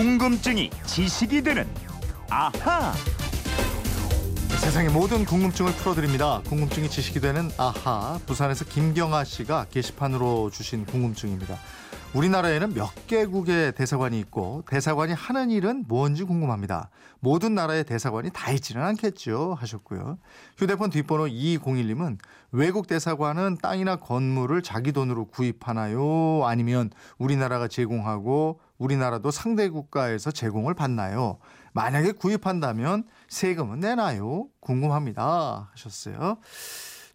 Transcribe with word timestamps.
궁금증이 0.00 0.70
지식이 0.86 1.42
되는 1.42 1.68
아하. 2.30 2.94
세상의 4.62 4.90
모든 4.92 5.26
궁금증을 5.26 5.72
풀어드립니다. 5.72 6.40
궁금증이 6.48 6.88
지식이 6.88 7.20
되는 7.20 7.50
아하. 7.58 8.18
부산에서 8.24 8.64
김경아 8.64 9.24
씨가 9.24 9.66
게시판으로 9.70 10.48
주신 10.54 10.86
궁금증입니다. 10.86 11.58
우리나라에는 12.12 12.74
몇 12.74 13.06
개국의 13.06 13.72
대사관이 13.72 14.18
있고 14.18 14.64
대사관이 14.66 15.12
하는 15.12 15.50
일은 15.50 15.84
뭔지 15.86 16.24
궁금합니다. 16.24 16.90
모든 17.20 17.54
나라의 17.54 17.84
대사관이 17.84 18.30
다 18.32 18.50
있지는 18.50 18.82
않겠죠 18.82 19.54
하셨고요. 19.54 20.18
휴대폰 20.56 20.90
뒷번호 20.90 21.26
2201님은 21.26 22.18
외국 22.50 22.88
대사관은 22.88 23.58
땅이나 23.62 23.96
건물을 23.96 24.60
자기 24.62 24.90
돈으로 24.90 25.26
구입하나요? 25.26 26.42
아니면 26.46 26.90
우리나라가 27.18 27.68
제공하고 27.68 28.58
우리나라도 28.78 29.30
상대 29.30 29.68
국가에서 29.68 30.32
제공을 30.32 30.74
받나요? 30.74 31.38
만약에 31.74 32.10
구입한다면 32.12 33.04
세금은 33.28 33.78
내나요? 33.78 34.48
궁금합니다 34.58 35.70
하셨어요. 35.70 36.38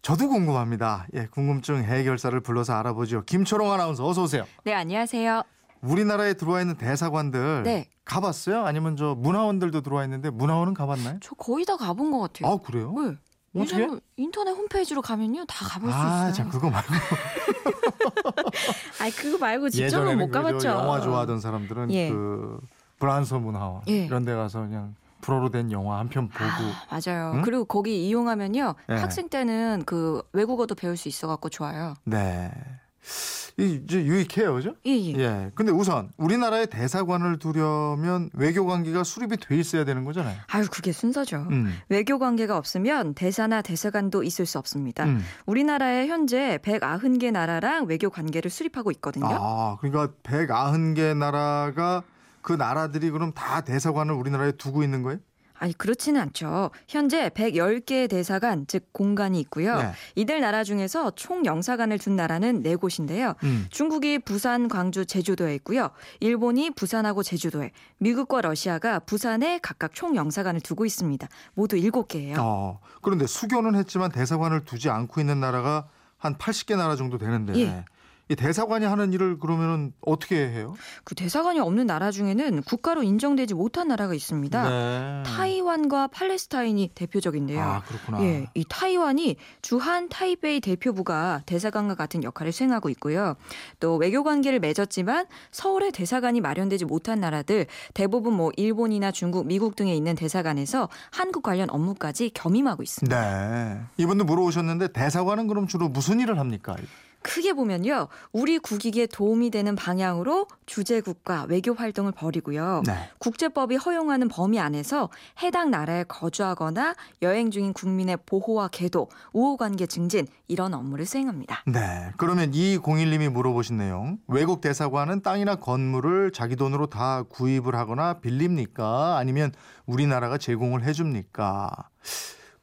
저도 0.06 0.28
궁금합니다. 0.28 1.08
예, 1.14 1.26
궁금증 1.26 1.82
해결사를 1.82 2.38
불러서 2.38 2.74
알아보죠. 2.74 3.24
김초롱 3.24 3.72
아나운서 3.72 4.06
어서 4.06 4.22
오세요. 4.22 4.44
네, 4.62 4.72
안녕하세요. 4.72 5.42
우리나라에 5.80 6.34
들어와 6.34 6.60
있는 6.60 6.76
대사관들 6.76 7.64
네. 7.64 7.88
가봤어요? 8.04 8.64
아니면 8.64 8.96
저 8.96 9.16
문화원들도 9.16 9.80
들어와 9.80 10.04
있는데 10.04 10.30
문화원은 10.30 10.74
가봤나요? 10.74 11.18
저 11.20 11.34
거의 11.34 11.64
다 11.64 11.76
가본 11.76 12.12
것 12.12 12.20
같아요. 12.20 12.52
아 12.52 12.56
그래요? 12.58 12.94
네. 12.96 13.16
어떻게? 13.60 13.88
인터넷 14.16 14.52
홈페이지로 14.52 15.02
가면요 15.02 15.44
다 15.46 15.66
가볼 15.66 15.90
수 15.90 15.96
아, 15.96 16.28
있어요. 16.28 16.32
자 16.34 16.48
그거 16.50 16.70
말고 16.70 16.94
아니 19.02 19.10
그거 19.10 19.38
말고 19.38 19.70
직접은 19.70 20.18
못 20.18 20.30
가봤죠. 20.30 20.68
영화 20.68 21.00
좋아하던 21.00 21.40
사람들은 21.40 21.90
예. 21.90 22.10
그 22.10 22.60
브란서 23.00 23.40
문화원 23.40 23.82
예. 23.88 24.04
이런 24.04 24.24
데 24.24 24.36
가서 24.36 24.60
그냥 24.60 24.94
불어로 25.20 25.50
된 25.50 25.70
영화 25.72 25.98
한 25.98 26.08
편 26.08 26.28
보고 26.28 26.44
아, 26.44 26.98
맞아요. 27.00 27.32
응? 27.36 27.42
그리고 27.42 27.64
거기 27.64 28.06
이용하면요 28.08 28.74
네. 28.88 28.96
학생 28.96 29.28
때는 29.28 29.82
그 29.86 30.22
외국어도 30.32 30.74
배울 30.74 30.96
수 30.96 31.08
있어갖고 31.08 31.48
좋아요. 31.48 31.94
네. 32.04 32.50
이 33.58 33.80
이제 33.84 34.04
유익해요, 34.04 34.52
그죠? 34.54 34.74
예, 34.84 34.90
예. 34.90 35.14
예. 35.16 35.50
근데 35.54 35.72
우선 35.72 36.10
우리나라에 36.18 36.66
대사관을 36.66 37.38
두려면 37.38 38.28
외교 38.34 38.66
관계가 38.66 39.02
수립이 39.02 39.38
돼 39.38 39.56
있어야 39.56 39.84
되는 39.84 40.04
거잖아요. 40.04 40.36
아유 40.48 40.66
그게 40.70 40.92
순서죠. 40.92 41.46
음. 41.50 41.72
외교 41.88 42.18
관계가 42.18 42.58
없으면 42.58 43.14
대사나 43.14 43.62
대사관도 43.62 44.24
있을 44.24 44.44
수 44.44 44.58
없습니다. 44.58 45.04
음. 45.04 45.22
우리나라에 45.46 46.06
현재 46.08 46.58
190개 46.62 47.30
나라랑 47.32 47.86
외교 47.86 48.10
관계를 48.10 48.50
수립하고 48.50 48.90
있거든요. 48.92 49.28
아, 49.30 49.78
그러니까 49.80 50.12
190개 50.22 51.16
나라가 51.16 52.02
그 52.46 52.52
나라들이 52.52 53.10
그럼 53.10 53.32
다 53.32 53.62
대사관을 53.62 54.14
우리나라에 54.14 54.52
두고 54.52 54.84
있는 54.84 55.02
거예요? 55.02 55.18
아니 55.58 55.76
그렇지는 55.76 56.20
않죠. 56.20 56.70
현재 56.86 57.28
110개의 57.30 58.08
대사관 58.08 58.66
즉 58.68 58.92
공간이 58.92 59.40
있고요. 59.40 59.76
네. 59.78 59.92
이들 60.14 60.40
나라 60.40 60.62
중에서 60.62 61.10
총 61.16 61.44
영사관을 61.44 61.98
둔 61.98 62.14
나라는 62.14 62.62
네 62.62 62.76
곳인데요. 62.76 63.34
음. 63.42 63.66
중국이 63.70 64.20
부산, 64.20 64.68
광주, 64.68 65.06
제주도에 65.06 65.56
있고요. 65.56 65.90
일본이 66.20 66.70
부산하고 66.70 67.24
제주도에, 67.24 67.72
미국과 67.98 68.42
러시아가 68.42 69.00
부산에 69.00 69.58
각각 69.60 69.92
총 69.92 70.14
영사관을 70.14 70.60
두고 70.60 70.86
있습니다. 70.86 71.26
모두 71.54 71.74
7개예요. 71.74 72.36
어, 72.38 72.78
그런데 73.02 73.26
수교는 73.26 73.74
했지만 73.74 74.12
대사관을 74.12 74.64
두지 74.64 74.88
않고 74.88 75.20
있는 75.20 75.40
나라가 75.40 75.88
한 76.16 76.36
80개 76.36 76.76
나라 76.76 76.94
정도 76.94 77.18
되는데 77.18 77.58
예. 77.58 77.84
이 78.28 78.34
대사관이 78.34 78.84
하는 78.84 79.12
일을 79.12 79.38
그러면은 79.38 79.92
어떻게 80.00 80.48
해요? 80.48 80.74
그 81.04 81.14
대사관이 81.14 81.60
없는 81.60 81.86
나라 81.86 82.10
중에는 82.10 82.62
국가로 82.62 83.04
인정되지 83.04 83.54
못한 83.54 83.86
나라가 83.86 84.14
있습니다. 84.14 84.68
네. 84.68 85.22
타이완과 85.24 86.08
팔레스타인이 86.08 86.90
대표적인데요. 86.96 87.60
아, 87.60 87.82
그렇구나. 87.82 88.22
예, 88.22 88.46
이 88.54 88.64
타이완이 88.68 89.36
주한 89.62 90.08
타이베이 90.08 90.60
대표부가 90.60 91.42
대사관과 91.46 91.94
같은 91.94 92.24
역할을 92.24 92.50
수행하고 92.50 92.88
있고요. 92.90 93.36
또 93.78 93.94
외교 93.96 94.24
관계를 94.24 94.58
맺었지만 94.58 95.26
서울에 95.52 95.92
대사관이 95.92 96.40
마련되지 96.40 96.84
못한 96.84 97.20
나라들 97.20 97.66
대부분 97.94 98.34
뭐 98.34 98.50
일본이나 98.56 99.12
중국, 99.12 99.46
미국 99.46 99.76
등에 99.76 99.94
있는 99.94 100.16
대사관에서 100.16 100.88
한국 101.12 101.44
관련 101.44 101.70
업무까지 101.70 102.32
겸임하고 102.34 102.82
있습니다. 102.82 103.20
네. 103.20 103.80
이분도 103.98 104.24
물어오셨는데 104.24 104.88
대사관은 104.88 105.46
그럼 105.46 105.68
주로 105.68 105.88
무슨 105.88 106.18
일을 106.18 106.40
합니까? 106.40 106.74
크게 107.26 107.54
보면요. 107.54 108.06
우리 108.32 108.58
국익에 108.60 109.06
도움이 109.06 109.50
되는 109.50 109.74
방향으로 109.74 110.46
주재국가 110.64 111.44
외교 111.48 111.74
활동을 111.74 112.12
벌이고요. 112.12 112.84
네. 112.86 113.10
국제법이 113.18 113.74
허용하는 113.76 114.28
범위 114.28 114.60
안에서 114.60 115.10
해당 115.42 115.72
나라에 115.72 116.04
거주하거나 116.04 116.94
여행 117.22 117.50
중인 117.50 117.72
국민의 117.72 118.18
보호와 118.26 118.68
계도, 118.68 119.08
우호관계 119.32 119.86
증진 119.86 120.28
이런 120.46 120.72
업무를 120.72 121.04
수행합니다. 121.04 121.64
네. 121.66 122.12
그러면 122.16 122.54
이 122.54 122.78
01님이 122.78 123.28
물어보신 123.28 123.76
내용. 123.76 124.18
외국 124.28 124.60
대사관은 124.60 125.22
땅이나 125.22 125.56
건물을 125.56 126.30
자기 126.32 126.54
돈으로 126.54 126.86
다 126.86 127.24
구입을 127.24 127.74
하거나 127.74 128.20
빌립니까? 128.20 129.16
아니면 129.18 129.50
우리나라가 129.84 130.38
제공을 130.38 130.84
해줍니까? 130.84 131.88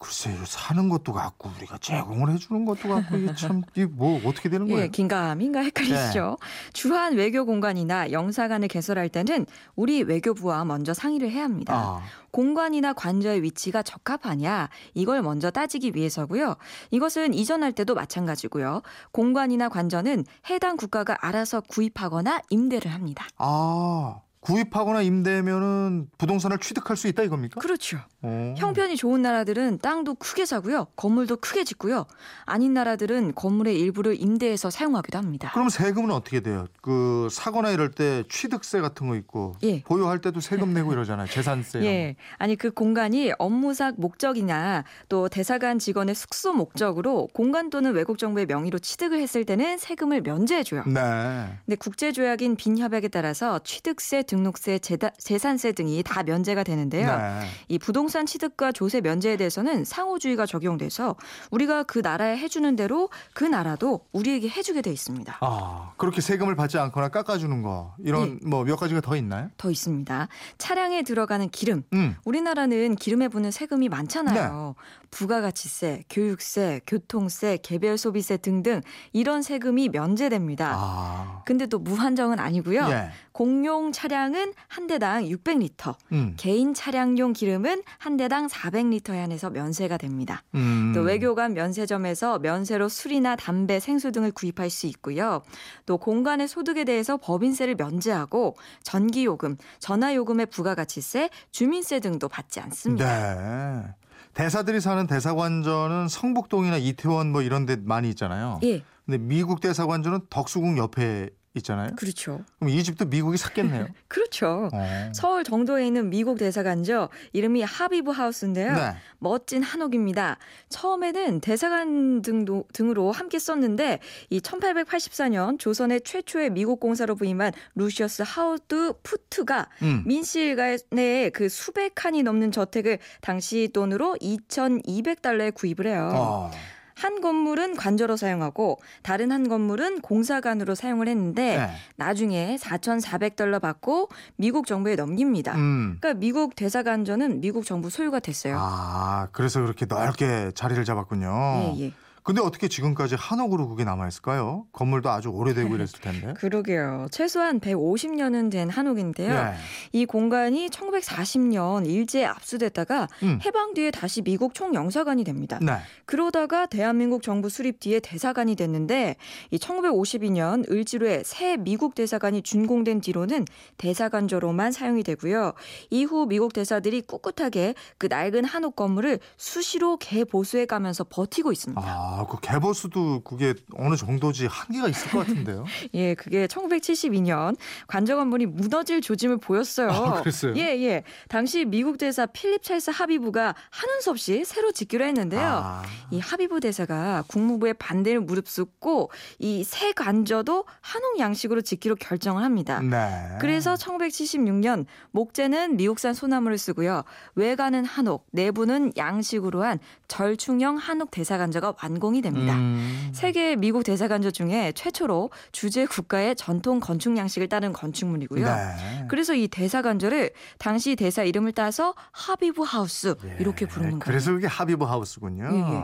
글쎄, 0.03 0.35
요 0.35 0.43
사는 0.45 0.89
것도 0.89 1.13
같고 1.13 1.49
우리가 1.57 1.77
제공을 1.77 2.33
해주는 2.33 2.65
것도 2.65 2.89
같고 2.89 3.15
이게 3.15 3.33
참 3.35 3.63
이게 3.73 3.85
뭐 3.85 4.19
어떻게 4.27 4.49
되는 4.49 4.67
거예요? 4.67 4.81
예, 4.81 4.87
긴가민가 4.89 5.61
헷갈리시죠? 5.61 6.37
주한 6.73 7.15
외교 7.15 7.45
공간이나 7.45 8.11
영사관을 8.11 8.67
개설할 8.67 9.07
때는 9.07 9.45
우리 9.77 10.03
외교부와 10.03 10.65
먼저 10.65 10.93
상의를 10.93 11.31
해야 11.31 11.45
합니다. 11.45 11.73
아, 11.73 12.01
공간이나 12.31 12.91
관저의 12.91 13.43
위치가 13.43 13.81
적합하냐 13.81 14.67
이걸 14.93 15.21
먼저 15.21 15.49
따지기 15.49 15.93
위해서고요. 15.95 16.55
이것은 16.91 17.33
이전할 17.33 17.71
때도 17.71 17.95
마찬가지고요. 17.95 18.81
공간이나 19.13 19.69
관저는 19.69 20.25
해당 20.49 20.75
국가가 20.75 21.15
알아서 21.21 21.61
구입하거나 21.61 22.41
임대를 22.49 22.91
합니다. 22.91 23.25
아, 23.37 24.19
구입하거나 24.43 25.01
임대면은 25.01 26.09
부동산을 26.17 26.59
취득할 26.59 26.97
수 26.97 27.07
있다 27.07 27.23
이겁니까? 27.23 27.61
그렇죠. 27.61 27.99
어. 28.21 28.53
형편이 28.57 28.97
좋은 28.97 29.21
나라들은 29.21 29.79
땅도 29.79 30.15
크게 30.15 30.45
사고요. 30.45 30.87
건물도 30.97 31.37
크게 31.37 31.63
짓고요. 31.63 32.05
아닌 32.45 32.73
나라들은 32.73 33.35
건물의 33.35 33.79
일부를 33.79 34.19
임대해서 34.19 34.69
사용하기도 34.69 35.17
합니다. 35.17 35.51
그럼 35.53 35.69
세금은 35.69 36.11
어떻게 36.11 36.41
돼요? 36.41 36.67
그 36.81 37.29
사거나 37.31 37.71
이럴 37.71 37.91
때 37.91 38.23
취득세 38.29 38.81
같은 38.81 39.07
거 39.07 39.15
있고 39.15 39.55
예. 39.63 39.81
보유할 39.81 40.19
때도 40.19 40.41
세금 40.41 40.73
내고 40.73 40.91
이러잖아요. 40.91 41.27
재산세. 41.27 41.79
예. 41.85 42.15
아니 42.37 42.57
그 42.57 42.71
공간이 42.71 43.31
업무상 43.39 43.93
목적이나 43.97 44.83
또 45.07 45.29
대사관 45.29 45.79
직원의 45.79 46.15
숙소 46.15 46.51
목적으로 46.53 47.29
공간 47.33 47.69
또는 47.69 47.93
외국 47.93 48.17
정부의 48.17 48.45
명의로 48.45 48.79
취득을 48.79 49.19
했을 49.21 49.45
때는 49.45 49.77
세금을 49.77 50.21
면제해 50.21 50.63
줘요. 50.63 50.83
거. 50.83 50.89
네. 50.89 51.47
근데 51.65 51.75
국제 51.77 52.11
조약인 52.11 52.57
빈 52.57 52.77
협약에 52.77 53.07
따라서 53.07 53.59
취득세, 53.63 54.23
등록세, 54.33 54.79
재다, 54.79 55.11
재산세 55.19 55.73
등이 55.73 56.01
다 56.01 56.23
면제가 56.23 56.63
되는데요. 56.63 57.15
네. 57.15 57.47
이 57.67 57.77
부동산 57.77 58.25
취득과 58.25 58.71
조세 58.71 58.99
면제에 58.99 59.37
대해서는 59.37 59.85
상호주의가 59.85 60.47
적용돼서 60.47 61.15
우리가 61.51 61.83
그 61.83 61.99
나라에 61.99 62.35
해주는 62.37 62.75
대로 62.75 63.09
그 63.35 63.43
나라도 63.43 64.01
우리에게 64.11 64.49
해주게 64.49 64.81
돼 64.81 64.91
있습니다. 64.91 65.37
아, 65.39 65.91
그렇게 65.97 66.19
세금을 66.19 66.55
받지 66.55 66.79
않거나 66.79 67.09
깎아주는 67.09 67.61
거 67.61 67.93
이런 67.99 68.39
예. 68.43 68.49
뭐몇 68.49 68.79
가지가 68.79 69.01
더 69.01 69.15
있나요? 69.15 69.49
더 69.57 69.69
있습니다. 69.69 70.27
차량에 70.57 71.03
들어가는 71.03 71.49
기름. 71.49 71.83
음. 71.93 72.15
우리나라는 72.25 72.95
기름에 72.95 73.27
부는 73.27 73.51
세금이 73.51 73.89
많잖아요. 73.89 74.73
부가가치세, 75.11 76.05
교육세, 76.09 76.81
교통세, 76.87 77.59
개별 77.61 77.99
소비세 77.99 78.37
등등 78.37 78.81
이런 79.11 79.43
세금이 79.43 79.89
면제됩니다. 79.89 80.73
아. 80.75 81.43
근데 81.45 81.67
또 81.67 81.77
무한정은 81.77 82.39
아니고요. 82.39 82.89
예. 82.89 83.11
공용 83.31 83.91
차량은 84.23 84.53
한 84.67 84.87
대당 84.87 85.25
600리터, 85.25 85.95
음. 86.13 86.35
개인 86.37 86.73
차량용 86.73 87.33
기름은 87.33 87.83
한 87.97 88.15
대당 88.15 88.47
400리터에 88.47 89.17
한해서 89.17 89.49
면세가 89.49 89.97
됩니다. 89.97 90.43
음. 90.55 90.93
또 90.95 91.01
외교관 91.01 91.53
면세점에서 91.53 92.39
면세로 92.39 92.87
술이나 92.87 93.35
담배, 93.35 93.79
생수 93.79 94.11
등을 94.13 94.31
구입할 94.31 94.69
수 94.69 94.87
있고요. 94.87 95.41
또 95.85 95.97
공간의 95.97 96.47
소득에 96.47 96.85
대해서 96.85 97.17
법인세를 97.17 97.75
면제하고 97.75 98.55
전기요금, 98.83 99.57
전화요금의 99.79 100.45
부가가치세, 100.45 101.29
주민세 101.51 101.99
등도 101.99 102.29
받지 102.29 102.61
않습니다. 102.61 103.35
네. 103.35 103.83
대사들이 104.33 104.79
사는 104.79 105.05
대사관저는 105.05 106.07
성북동이나 106.07 106.77
이태원 106.77 107.31
뭐 107.31 107.41
이런 107.41 107.65
데 107.65 107.75
많이 107.75 108.09
있잖아요. 108.09 108.59
예. 108.63 108.81
근데 109.05 109.17
미국 109.17 109.59
대사관저는 109.59 110.27
덕수궁 110.29 110.77
옆에 110.77 111.29
있잖아요. 111.55 111.89
그렇죠. 111.95 112.43
그럼 112.59 112.69
이 112.73 112.83
집도 112.83 113.05
미국이 113.05 113.37
샀겠네요. 113.37 113.87
그렇죠. 114.07 114.69
어. 114.73 115.11
서울 115.13 115.43
정도에 115.43 115.85
있는 115.85 116.09
미국 116.09 116.37
대사관죠. 116.37 117.09
이름이 117.33 117.61
하비브 117.61 118.11
하우스인데요. 118.11 118.73
네. 118.73 118.95
멋진 119.19 119.61
한옥입니다. 119.61 120.37
처음에는 120.69 121.41
대사관 121.41 122.21
등도, 122.21 122.65
등으로 122.73 123.11
함께 123.11 123.37
썼는데 123.37 123.99
이 124.29 124.39
1884년 124.39 125.59
조선의 125.59 126.01
최초의 126.01 126.49
미국 126.49 126.79
공사로 126.79 127.15
부임한 127.15 127.53
루시어스 127.75 128.23
하우드 128.25 128.93
푸트가 129.03 129.69
음. 129.83 130.03
민실간의 130.05 131.31
그 131.33 131.49
수백 131.49 131.93
칸이 131.95 132.23
넘는 132.23 132.51
저택을 132.51 132.97
당시 133.21 133.69
돈으로 133.73 134.17
2,200달러에 134.19 135.53
구입을 135.53 135.87
해요. 135.87 136.09
어. 136.13 136.51
한 136.95 137.21
건물은 137.21 137.75
관저로 137.75 138.17
사용하고 138.17 138.79
다른 139.01 139.31
한 139.31 139.47
건물은 139.47 140.01
공사관으로 140.01 140.75
사용을 140.75 141.07
했는데 141.07 141.57
네. 141.57 141.69
나중에 141.95 142.57
4,400달러 142.59 143.61
받고 143.61 144.09
미국 144.35 144.67
정부에 144.67 144.95
넘깁니다. 144.95 145.55
음. 145.55 145.97
그러니까 145.99 146.19
미국 146.19 146.55
대사관저는 146.55 147.41
미국 147.41 147.65
정부 147.65 147.89
소유가 147.89 148.19
됐어요. 148.19 148.57
아, 148.59 149.27
그래서 149.31 149.61
그렇게 149.61 149.85
넓게 149.85 150.51
자리를 150.53 150.83
잡았군요. 150.85 151.75
예, 151.77 151.85
예. 151.85 151.91
근데 152.23 152.41
어떻게 152.41 152.69
지금까지 152.69 153.15
한옥으로 153.15 153.67
그게 153.67 153.83
남아 153.83 154.07
있을까요? 154.07 154.65
건물도 154.71 155.09
아주 155.09 155.29
오래되고 155.29 155.75
이랬을 155.75 155.99
텐데. 156.01 156.33
그러게요. 156.39 157.07
최소한 157.11 157.59
150년은 157.59 158.49
된 158.49 158.69
한옥인데요. 158.69 159.33
네. 159.33 159.53
이 159.91 160.05
공간이 160.05 160.69
1940년 160.69 161.85
일제에 161.85 162.25
압수됐다가 162.25 163.09
음. 163.23 163.39
해방 163.43 163.73
뒤에 163.73 163.91
다시 163.91 164.21
미국 164.21 164.53
총영사관이 164.53 165.25
됩니다. 165.25 165.59
네. 165.61 165.77
그러다가 166.05 166.65
대한민국 166.65 167.23
정부 167.23 167.49
수립 167.49 167.81
뒤에 167.81 167.99
대사관이 167.99 168.55
됐는데 168.55 169.17
이 169.51 169.57
1952년 169.57 170.69
을지로에 170.71 171.23
새 171.25 171.57
미국 171.57 171.93
대사관이 171.93 172.41
준공된 172.41 173.01
뒤로는 173.01 173.45
대사관저로만 173.77 174.71
사용이 174.71 175.03
되고요. 175.03 175.53
이후 175.89 176.25
미국 176.25 176.53
대사들이 176.53 177.01
꿋꿋하게 177.01 177.75
그 177.97 178.07
낡은 178.07 178.45
한옥 178.45 178.77
건물을 178.77 179.19
수시로 179.35 179.97
개보수해 179.97 180.65
가면서 180.65 181.03
버티고 181.03 181.51
있습니다. 181.51 181.81
아, 181.83 182.12
그 182.29 182.39
개버스도 182.39 183.21
그게 183.21 183.53
어느 183.75 183.95
정도지 183.95 184.45
한계가 184.47 184.87
있을 184.87 185.11
것 185.11 185.19
같은데요. 185.19 185.65
예, 185.93 186.13
그게 186.15 186.47
1972년 186.47 187.55
관저 187.87 188.15
건물이 188.15 188.45
무너질 188.45 189.01
조짐을 189.01 189.37
보였어요. 189.37 189.89
아, 189.89 190.21
그랬어요? 190.21 190.53
예, 190.55 190.81
예. 190.83 191.03
당시 191.27 191.65
미국 191.65 191.97
대사 191.97 192.25
필립 192.25 192.63
찰스 192.63 192.91
하비브가 192.91 193.55
하는 193.69 194.01
수 194.01 194.11
없이 194.11 194.45
새로 194.45 194.71
짓기로 194.71 195.03
했는데요. 195.03 195.41
아. 195.41 195.83
이 196.11 196.19
하비브 196.19 196.59
대사가 196.59 197.23
국무부의 197.27 197.73
반대를 197.75 198.21
무릅쓰고 198.21 199.11
이 199.39 199.63
새 199.63 199.91
관저도 199.91 200.65
한옥 200.81 201.19
양식으로 201.19 201.61
짓기로 201.61 201.95
결정을 201.95 202.43
합니다. 202.43 202.79
네. 202.79 203.37
그래서 203.39 203.73
1976년 203.75 204.85
목재는 205.11 205.77
미국산 205.77 206.13
소나무를 206.13 206.57
쓰고요. 206.57 207.03
외관은 207.35 207.85
한옥, 207.85 208.27
내부는 208.31 208.91
양식으로 208.97 209.63
한 209.63 209.79
절충형 210.07 210.77
한옥 210.77 211.11
대사관저가 211.11 211.75
완공 211.81 212.02
이 212.11 212.21
됩니다. 212.21 212.55
음. 212.55 213.09
세계 213.13 213.55
미국 213.55 213.83
대사관저 213.83 214.31
중에 214.31 214.71
최초로 214.75 215.31
주재 215.51 215.85
국가의 215.85 216.35
전통 216.35 216.79
건축 216.79 217.17
양식을 217.17 217.47
따른 217.49 217.73
건축물이고요. 217.73 218.45
네. 218.45 219.05
그래서 219.09 219.33
이 219.33 219.47
대사관저를 219.47 220.31
당시 220.59 220.95
대사 220.95 221.23
이름을 221.23 221.53
따서 221.53 221.95
하비브 222.11 222.61
하우스 222.61 223.15
예, 223.25 223.37
이렇게 223.39 223.65
부르는 223.65 223.91
거예요. 223.91 223.99
그래서 223.99 224.31
그게 224.31 224.47
하비브 224.47 224.83
하우스군요. 224.85 225.49
예, 225.51 225.75
예. 225.75 225.83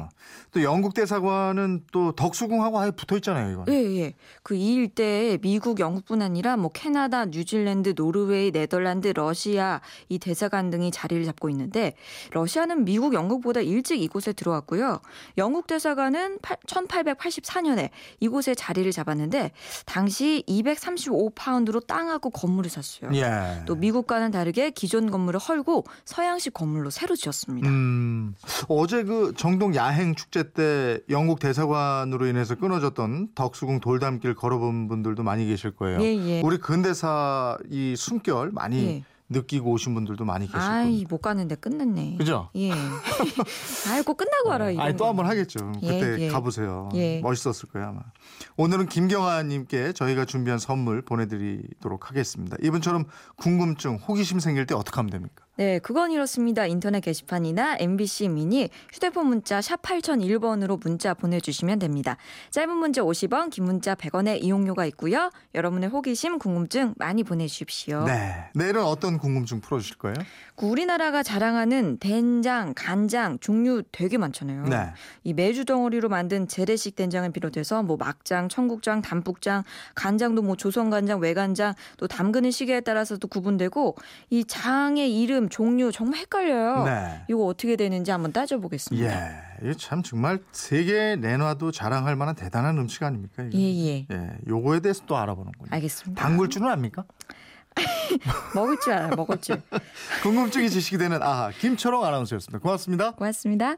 또 0.52 0.62
영국 0.64 0.94
대사관은 0.94 1.86
또 1.92 2.12
덕수궁하고 2.12 2.80
아예 2.80 2.92
붙어 2.92 3.16
있잖아요, 3.16 3.52
이건. 3.52 3.66
예, 3.70 3.74
예. 4.02 4.14
그 4.44 4.60
이 4.60 4.74
일대에 4.74 5.38
미국, 5.38 5.80
영국뿐 5.80 6.22
아니라 6.22 6.58
뭐 6.58 6.70
캐나다, 6.72 7.26
뉴질랜드, 7.26 7.96
노르웨이, 7.96 8.52
네덜란드, 8.52 9.08
러시아 9.08 9.80
이 10.10 10.20
대사관 10.20 10.70
등이 10.70 10.92
자리를 10.92 11.24
잡고 11.24 11.50
있는데 11.50 11.94
러시아는 12.32 12.84
미국, 12.84 13.14
영국보다 13.14 13.62
일찍 13.62 14.02
이곳에 14.02 14.34
들어왔고요. 14.34 15.00
영국 15.38 15.66
대사관 15.68 16.09
은 16.16 16.38
1884년에 16.40 17.90
이곳에 18.20 18.56
자리를 18.56 18.92
잡았는데 18.92 19.52
당시 19.86 20.44
235파운드로 20.48 21.86
땅하고 21.86 22.30
건물을 22.30 22.70
샀어요. 22.70 23.12
예. 23.14 23.64
또 23.66 23.76
미국과는 23.76 24.32
다르게 24.32 24.72
기존 24.72 25.12
건물을 25.12 25.40
헐고 25.40 25.86
서양식 26.06 26.54
건물로 26.54 26.90
새로 26.90 27.16
지었습니다. 27.16 27.68
음, 27.68 28.36
어제 28.68 29.04
그 29.04 29.34
정동 29.36 29.76
야행 29.76 30.16
축제 30.16 30.52
때 30.52 31.00
영국 31.10 31.40
대사관으로 31.40 32.28
인해서 32.28 32.56
끊어졌던 32.56 33.30
덕수궁 33.36 33.80
돌담길 33.80 34.36
걸어본 34.36 34.88
분들도 34.88 35.24
많이 35.24 35.46
계실 35.46 35.72
거예요. 35.72 36.02
예, 36.02 36.16
예. 36.16 36.42
우리 36.42 36.58
근대사 36.58 37.58
이 37.70 37.96
숨결 37.96 38.52
많이 38.52 38.86
예. 38.86 39.04
느끼고 39.30 39.72
오신 39.72 39.94
분들도 39.94 40.26
많이 40.26 40.48
겁니다. 40.52 40.72
아이 40.72 41.06
못 41.08 41.20
가는데 41.20 41.56
끝냈네. 41.56 42.16
그죠? 42.18 42.50
예. 42.56 42.72
아이고 43.92 44.14
끝나고 44.16 44.52
알아 44.52 44.72
이거. 44.72 44.82
아니 44.82 44.96
또 44.98 45.06
한 45.06 45.16
번 45.16 45.26
하겠죠. 45.28 45.72
예, 45.84 45.88
그때 46.00 46.24
예. 46.26 46.28
가보세요. 46.30 46.90
예. 46.96 47.20
멋있었을 47.22 47.70
거예요 47.70 47.90
아마. 47.90 48.02
오늘은 48.58 48.88
김경아님께 48.88 49.94
저희가 49.94 50.26
준비한 50.26 50.60
선물 50.60 51.02
보내드리도록 51.04 52.10
하겠습니다. 52.10 52.58
이분처럼 52.62 53.06
궁금증, 53.38 53.96
호기심 53.96 54.40
생길 54.40 54.66
때 54.66 54.74
어떻게 54.76 54.96
하면 54.98 55.10
됩니까? 55.12 55.46
네, 55.60 55.78
그건 55.80 56.14
이렇습니다. 56.14 56.66
인터넷 56.66 57.02
게시판이나 57.02 57.76
MBC 57.82 58.30
미니 58.30 58.70
휴대폰 58.94 59.28
문자 59.28 59.60
샵 59.60 59.82
8001번으로 59.82 60.82
문자 60.82 61.14
보내주시면 61.14 61.80
됩니다. 61.80 62.16
짧은 62.52 62.78
문자 62.78 63.02
50원, 63.02 63.50
긴 63.50 63.66
문자 63.66 63.94
100원의 63.94 64.42
이용료가 64.42 64.86
있고요. 64.86 65.30
여러분의 65.54 65.90
호기심, 65.90 66.40
궁금증 66.40 66.94
많이 66.96 67.26
보내주십시오. 67.26 68.06
네. 68.06 68.46
내일은 68.56 68.86
어떤 68.86 69.18
궁금증 69.18 69.60
풀어주실 69.60 69.98
거예요? 69.98 70.16
그 70.56 70.66
우리나라가 70.66 71.24
자랑하는 71.24 71.98
된장, 72.00 72.74
간장 72.74 73.40
종류 73.40 73.84
되게 73.92 74.18
많잖아요. 74.18 74.64
네. 74.64 74.94
이 75.26 75.34
메주 75.34 75.66
덩어리로 75.66 76.08
만든 76.08 76.48
재래식 76.48 76.96
된장을 76.96 77.30
비롯해서 77.34 77.84
뭐 77.84 77.98
막장, 77.98 78.48
청국장, 78.48 79.02
담뿍장, 79.02 79.64
간장도 79.96 80.42
뭐 80.42 80.56
조선간장, 80.56 81.20
외간장 81.20 81.74
또 81.98 82.08
담그는 82.08 82.52
시기에 82.52 82.80
따라서도 82.80 83.28
구분되고 83.28 83.96
이 84.30 84.46
장의 84.46 85.22
이름, 85.22 85.49
종류 85.50 85.92
정말 85.92 86.20
헷갈려요. 86.22 86.84
네. 86.86 87.22
이거 87.30 87.46
어떻게 87.46 87.76
되는지 87.76 88.12
한번 88.12 88.32
따져보겠습니다. 88.32 89.08
예, 89.08 89.42
이게 89.62 89.74
참 89.76 90.04
정말 90.04 90.40
세계 90.52 91.16
내놔도 91.16 91.72
자랑할 91.72 92.16
만한 92.16 92.36
대단한 92.36 92.78
음식 92.78 93.04
아닙니까? 93.04 93.44
이게? 93.44 93.58
예, 93.58 93.88
예. 93.88 94.08
예, 94.12 94.30
요거에 94.48 94.80
대해서 94.80 95.04
또 95.06 95.18
알아보는군요. 95.18 95.70
알겠습니다. 95.72 96.22
담글 96.22 96.50
줄은 96.50 96.68
압니까? 96.70 97.06
먹을 98.56 98.78
줄 98.80 98.94
알아요, 98.94 99.16
먹을 99.16 99.40
줄. 99.40 99.62
궁금증이 100.24 100.70
지식이 100.70 100.98
되는 100.98 101.22
아하 101.22 101.52
김초롱 101.52 102.04
아나운서였습니다. 102.04 102.60
고맙습니다. 102.60 103.12
고맙습니다. 103.12 103.78